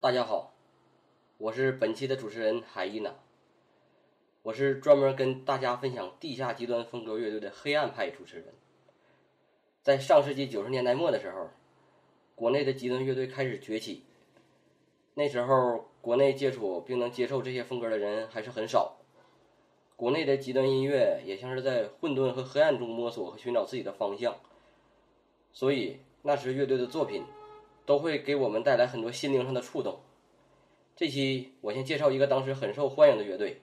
[0.00, 0.54] 大家好，
[1.38, 3.16] 我是本期的主持人海伊娜，
[4.44, 8.54] 我是专门跟大家分享地下极端风格乐队的黑暗派主持人。
[9.82, 11.50] 在上世纪九十年代末的时候，
[12.36, 14.04] 国内的极端乐队开始崛起。
[15.14, 18.98] 那时候，国内接触并能接受这些风格的人还是很少。
[19.96, 24.36] 国内的极端音乐也像是在混沌和黑暗中摸索和寻找自己的方向，
[25.52, 27.24] 所以那时乐队的作品。
[27.88, 30.00] 都会给我们带来很多心灵上的触动。
[30.94, 33.62] 这期我先介绍一个当时很受欢迎的乐队，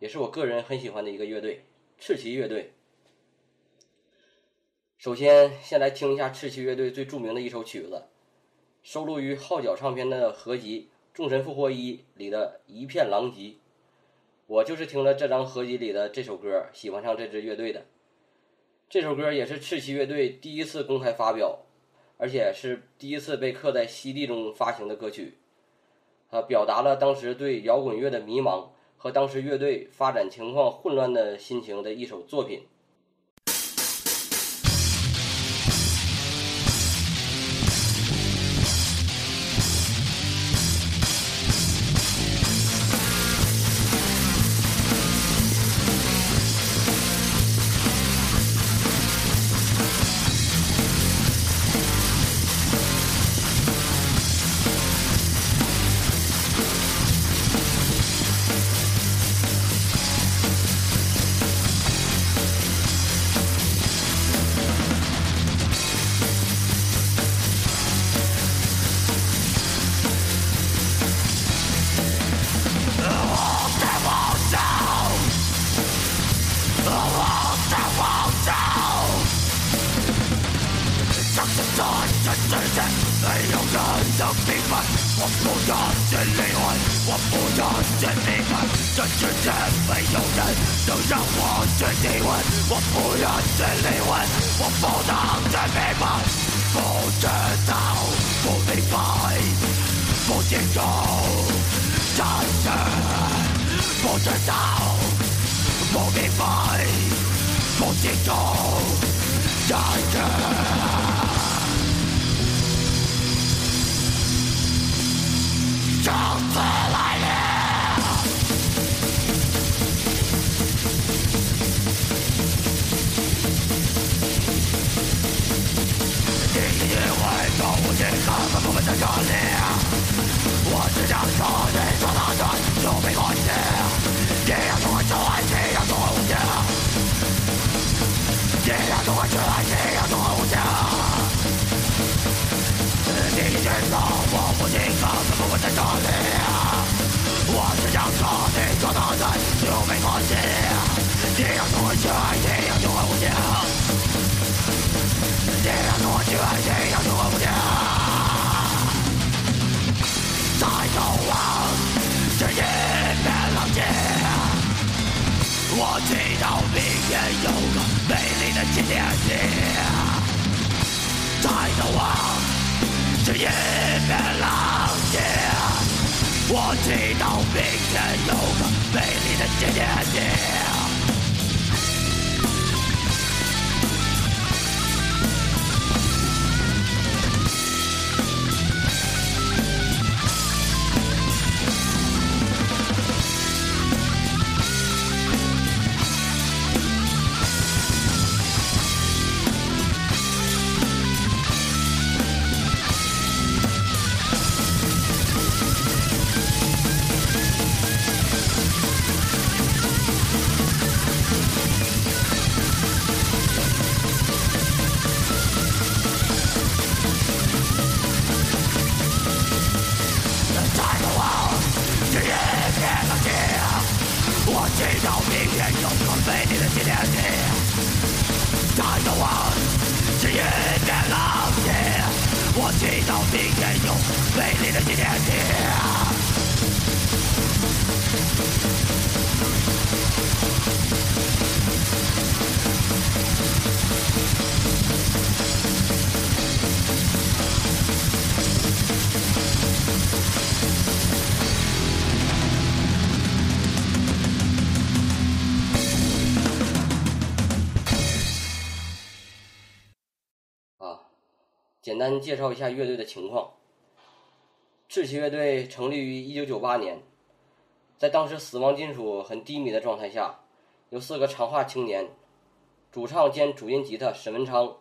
[0.00, 1.64] 也是我个人很喜欢的一个乐队——
[1.96, 2.74] 赤旗乐队。
[4.98, 8.02] 首先，先来听一下赤旗乐队最著名的一首曲子，
[8.82, 13.54] 收录于号角唱片的合集《众神复活一》里的一片狼藉。
[14.46, 17.86] 我就是听了这张合集里的这首歌，喜欢上这支乐队的。
[18.90, 21.63] 这首歌也是赤旗乐队第一次公开发表。
[22.16, 25.38] 而且是第一次被刻在 CD 中发行的歌曲，
[26.30, 32.66] 啊，表达了当时对摇滚乐的迷茫和当时乐队发展情况混乱的心情的一首作品。
[91.78, 92.28] 再追问，
[92.68, 93.24] 我不要
[93.58, 94.10] 再追问，
[94.58, 95.12] 我不能
[95.50, 96.02] 再追问。
[96.74, 96.76] 不
[97.20, 97.22] 知
[97.66, 97.72] 道，
[98.42, 98.94] 不明白，
[100.26, 100.76] 不清楚，
[102.16, 102.20] 但
[102.62, 102.64] 是
[104.02, 104.52] 不知道，
[105.92, 106.42] 不明白，
[107.78, 108.28] 不清楚，
[109.68, 109.72] 但
[110.10, 110.12] 是
[116.02, 116.58] 就是
[116.92, 117.13] 来。
[131.04, 132.40] 我只想做你左道者，
[132.82, 133.36] 永不放弃。
[134.46, 135.44] 一样仇恨却还一
[135.74, 136.32] 样仇恨无解，
[138.64, 140.56] 一样仇恨却还一样仇恨无解。
[143.04, 143.94] 自己知道
[144.32, 145.04] 我不行，可
[145.36, 146.08] 不会在放弃。
[146.40, 146.48] 啊！
[147.52, 148.24] 我只想做
[148.54, 149.22] 你左道者，
[149.68, 150.32] 永不放弃。
[151.36, 153.28] 一样仇恨却还一样仇恨无解，
[155.60, 157.04] 一样仇恨却还一样。
[165.96, 166.10] 我祈
[166.42, 167.78] 祷明天有个
[168.08, 168.98] 美丽的今天。
[171.40, 171.46] 再
[171.78, 172.02] 走啊，
[173.24, 174.10] 是一片
[174.40, 175.14] 狼藉。
[176.48, 176.52] 我
[176.82, 177.62] 祈祷明
[177.92, 177.94] 天
[178.26, 178.60] 有个
[178.92, 180.73] 美丽的今天。
[225.56, 225.88] 天有
[226.26, 227.16] 美丽的晴天，你
[228.76, 229.24] 抬头望
[230.20, 231.14] 是一片蓝
[231.62, 231.66] 天。
[232.56, 233.88] 我祈祷明天有
[234.36, 236.13] 美丽的晴天。
[261.84, 263.52] 简单介绍一下乐队的情况。
[264.88, 267.02] 赤旗乐队成立于1998年，
[267.98, 270.40] 在当时死亡金属很低迷的状态下，
[270.88, 272.08] 有四个长发青年，
[272.90, 274.78] 主唱兼主音吉他沈文昌，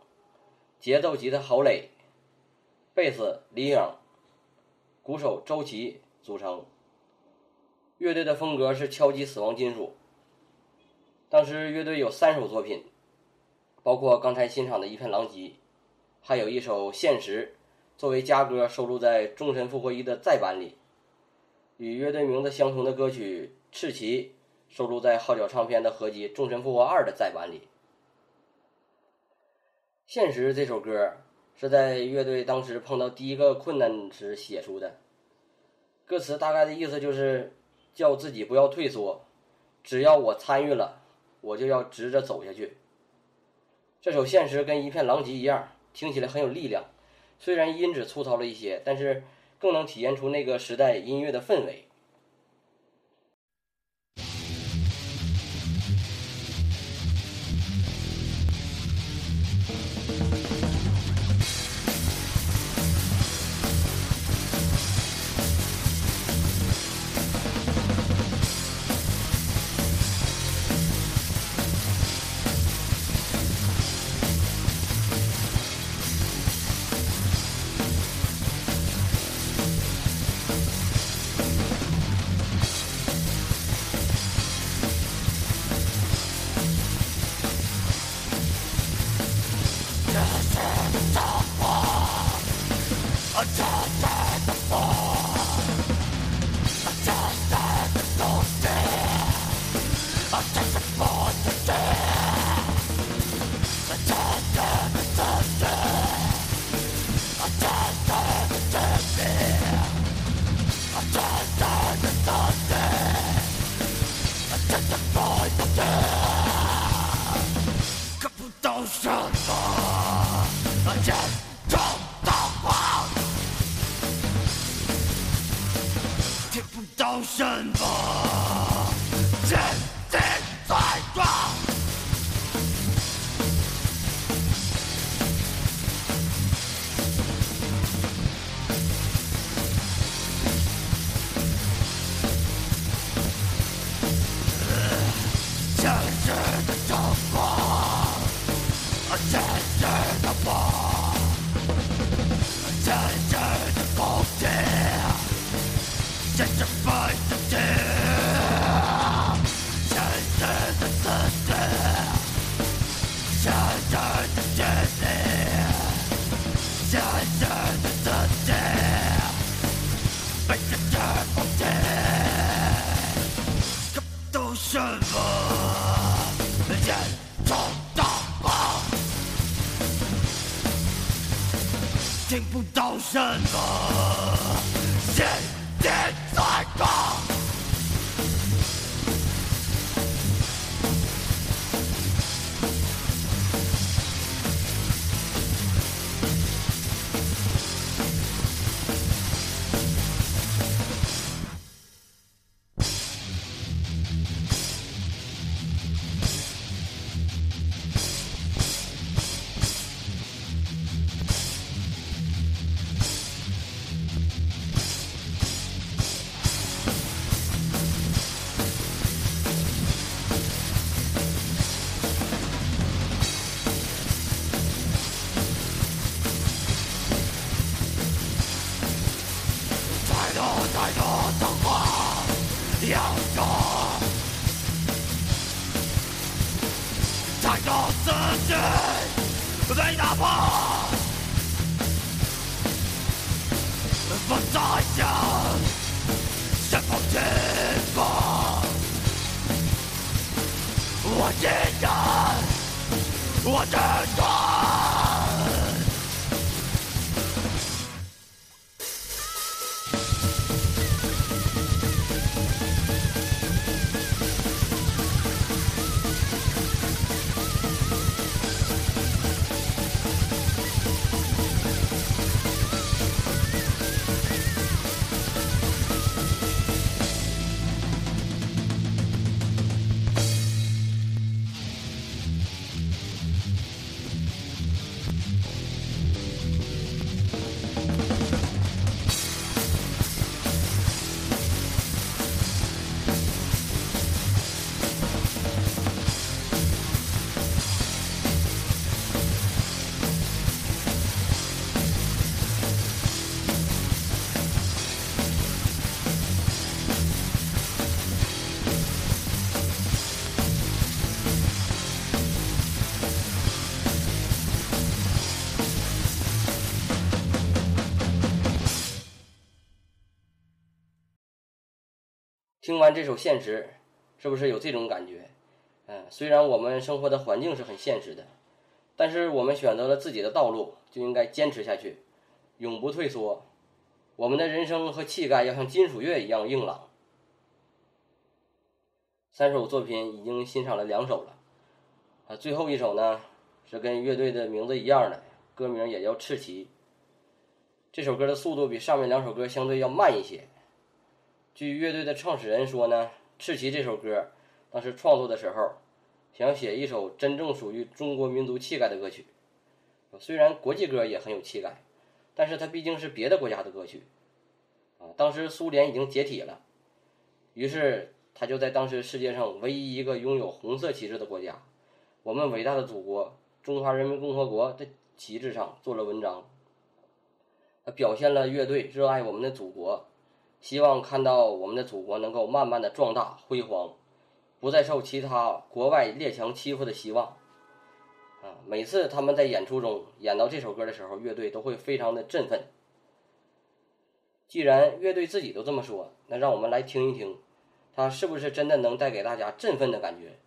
[0.79, 1.89] 节奏吉他郝磊，
[2.93, 3.95] 贝斯李颖，
[5.01, 6.65] 鼓手周琦组成。
[7.97, 9.97] 乐队的风格是敲击死亡金属。
[11.27, 12.85] 当时乐队有三首作品，
[13.81, 15.51] 包括刚才欣赏的一片狼藉，
[16.25, 17.53] 还有一首《现实》，
[17.99, 20.77] 作为佳歌收录在《众神复活一》的再版里。
[21.75, 24.31] 与乐队名字相同的歌曲《赤旗》
[24.73, 27.57] 收录在号角唱片的合集《众神复活二》的再版里。
[30.07, 31.17] 《现实》这首歌
[31.57, 34.95] 是在乐队当时碰到第一个困难时写出的，
[36.05, 37.53] 歌词大概的意思就是
[37.93, 39.25] 叫自己不要退缩，
[39.83, 41.01] 只要我参与了。
[41.41, 42.77] 我就要直着走下去。
[44.01, 46.85] 这首《现实》跟一片狼藉一样，听起来很有力量。
[47.39, 49.23] 虽然音质粗糙了一些，但是
[49.59, 51.85] 更能体现出那个时代音乐的氛围。
[239.75, 240.27] 被打破，
[244.27, 244.59] 不再
[244.95, 244.99] 想
[246.69, 247.21] 身旁前
[247.95, 248.63] 方，
[251.05, 251.43] 我依
[251.81, 251.83] 然，
[253.43, 253.75] 我执
[254.15, 254.92] 着。
[322.63, 323.67] 听完这首《现实》，
[324.21, 325.29] 是不是有这种感觉？
[325.87, 328.25] 嗯，虽然我们生活的环境是很现实的，
[328.95, 331.97] 但是我们选择了自己的道路，就应该坚持下去，
[332.59, 333.45] 永不退缩。
[334.15, 336.87] 我们的人生和气概要像金属乐一样硬朗。
[339.33, 341.35] 三首作品已经欣赏了两首了，
[342.29, 343.19] 啊，最后一首呢
[343.65, 345.21] 是跟乐队的名字一样的，
[345.53, 346.63] 歌名也叫《赤旗》。
[347.91, 350.47] 这首歌的速度比上面两首歌相对要慢一些。
[351.53, 353.05] 据乐队的创始人说呢，
[353.37, 354.31] 《赤旗》这首歌
[354.71, 355.73] 当时创作的时候，
[356.33, 359.27] 想写一首真正属于中国民族气概的歌曲。
[360.19, 361.83] 虽然国际歌也很有气概，
[362.33, 364.03] 但是它毕竟是别的国家的歌曲。
[364.99, 366.61] 啊，当时苏联已经解体了，
[367.53, 368.09] 于是。
[368.35, 371.61] 他就在当时世界上唯一一个拥有红色旗帜的国家，
[372.23, 376.43] 我们伟大的祖国中华人民共和国的旗帜上做了文章。
[377.85, 380.07] 他表现了乐队热爱我们的祖国，
[380.63, 383.91] 希望看到我们的祖国能够慢慢的壮大辉煌，
[384.61, 387.35] 不再受其他国外列强欺负的希望。
[388.41, 392.63] 啊，每次他们在演出中演到这首歌的时候，乐队都会非常的振奋。
[394.47, 397.37] 既然乐队自己都这么说，那让我们来听一听。
[397.93, 400.39] 他是不是真的能带给大家振奋的感觉？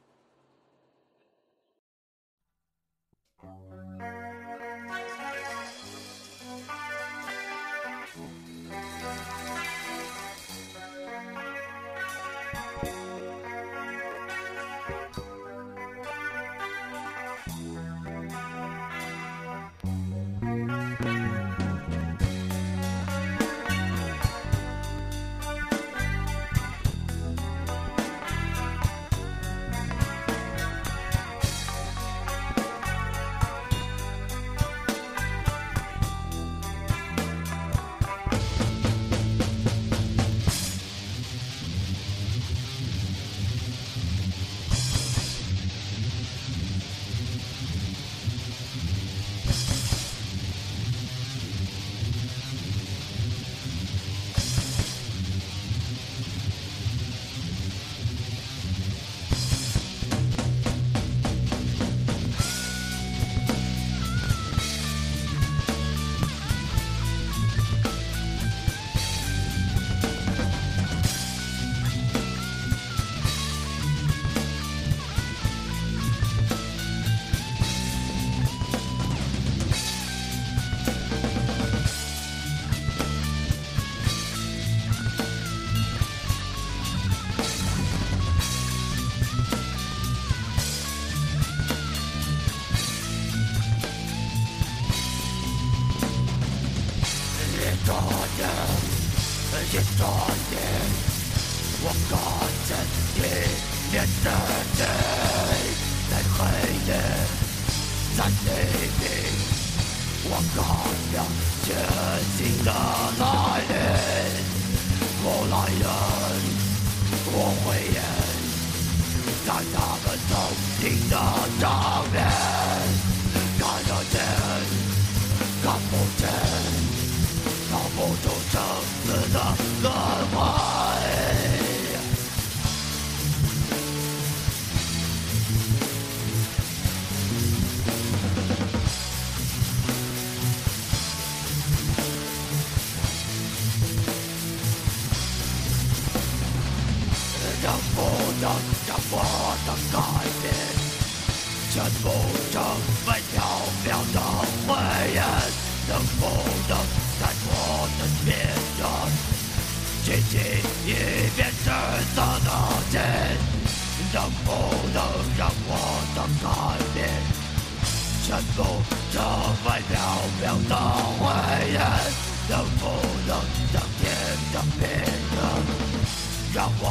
[176.56, 176.84] 让我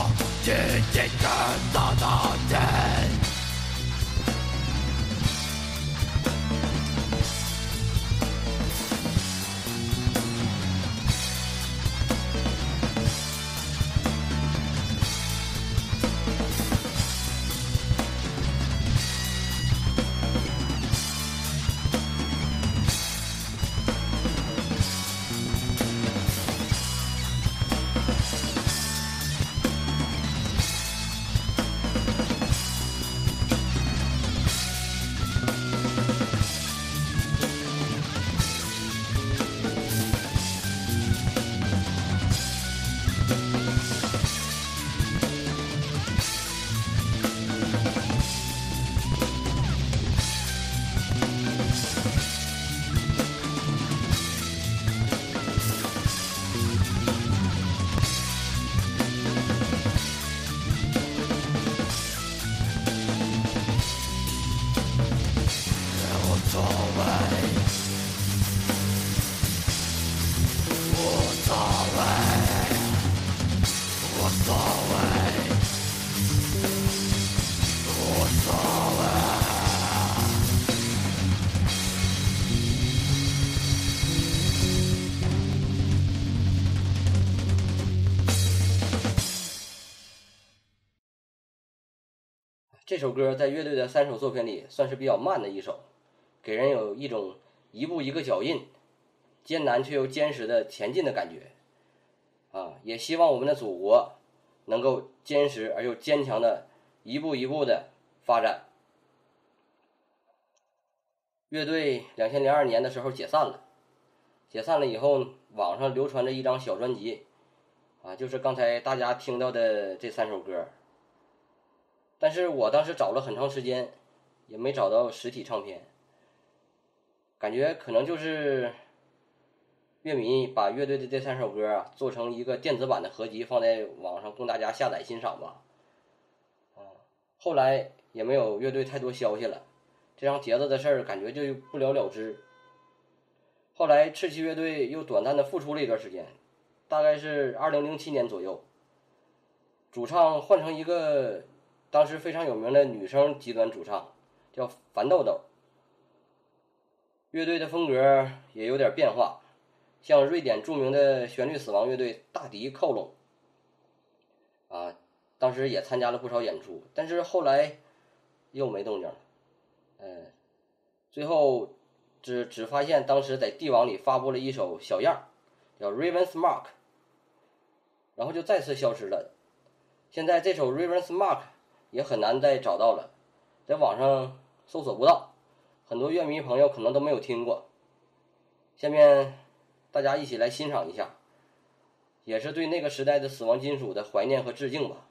[0.43, 0.53] 紧
[0.93, 1.27] 紧的
[1.74, 3.04] 抓着你
[92.85, 95.79] 这首歌在乐队的三首作品里算是比较慢的一首，
[96.43, 97.35] 给人有一种
[97.71, 98.67] 一步一个脚印，
[99.43, 101.51] 艰难却又坚实的前进的感觉。
[102.51, 104.13] 啊，也希望我们的祖国
[104.65, 106.67] 能够坚实而又坚强的
[107.01, 107.89] 一步一步的
[108.21, 108.65] 发展。
[111.49, 113.63] 乐队两千零二年的时候解散了，
[114.47, 117.23] 解散了以后，网上流传着一张小专辑，
[118.03, 120.67] 啊，就是刚才大家听到的这三首歌。
[122.25, 123.88] 但是我当时找了很长时间，
[124.48, 125.84] 也没找到实体唱片，
[127.38, 128.74] 感觉可能就是
[130.01, 135.62] 乐迷把乐队的这三首歌啊做成一个电子版的合集，放在网上供大家下载欣赏吧。
[136.74, 136.98] 啊，
[137.38, 139.61] 后来也没有乐队太多消息了。
[140.18, 142.40] 这张碟子的事儿感觉就不了了之。
[143.75, 146.25] 后来赤旗乐队又短暂的复出了一段时间，
[146.88, 148.64] 大概是二零零七年左右。
[149.92, 151.44] 主唱换成一个
[151.91, 154.11] 当时非常有名的女生极端主唱，
[154.51, 155.41] 叫樊豆豆。
[157.31, 159.41] 乐队的风格也有点变化，
[160.01, 163.11] 向瑞典著名的旋律死亡乐队大迪靠拢。
[164.67, 164.95] 啊，
[165.37, 167.77] 当时也参加了不少演出，但是后来
[168.51, 169.15] 又没动静了。
[170.00, 170.25] 嗯，
[171.11, 171.74] 最后
[172.21, 175.27] 只只发现当时在帝王里发布了一首小样，
[175.79, 176.65] 叫 Raven's Mark，
[178.15, 179.31] 然后就再次消失了。
[180.09, 181.41] 现在这首 Raven's Mark
[181.96, 183.10] 也很难再找到了，
[183.66, 185.31] 在网上搜索不到，
[185.86, 187.68] 很多乐迷朋友可能都没有听过。
[188.75, 189.40] 下面
[189.94, 191.16] 大家一起来欣赏一下，
[192.25, 195.04] 也是对那个时代的死亡金属的怀念和致敬吧。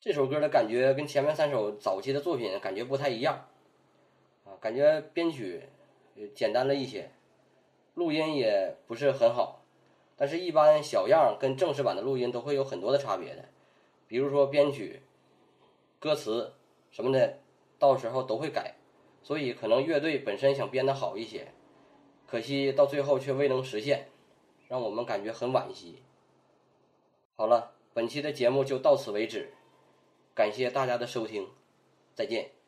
[0.00, 3.46] 这首歌的感觉跟前面三首早期的作品感觉不太一样，
[4.46, 5.60] 啊，感觉编曲
[6.34, 7.10] 简单了一些，
[7.92, 9.62] 录音也不是很好，
[10.16, 13.44] 但是一般小样跟正式版的录音都会有很多的差别的，
[14.06, 15.02] 比如说编曲、
[15.98, 16.54] 歌词
[16.90, 17.38] 什么的，
[17.78, 18.76] 到时候都会改，
[19.22, 21.48] 所以可能乐队本身想编得好一些，
[22.26, 24.08] 可惜到最后却未能实现，
[24.66, 26.02] 让我们感觉很惋惜。
[27.36, 29.52] 好了，本期的节目就到此为止。
[30.40, 31.46] 感谢大家的收听，
[32.14, 32.59] 再见。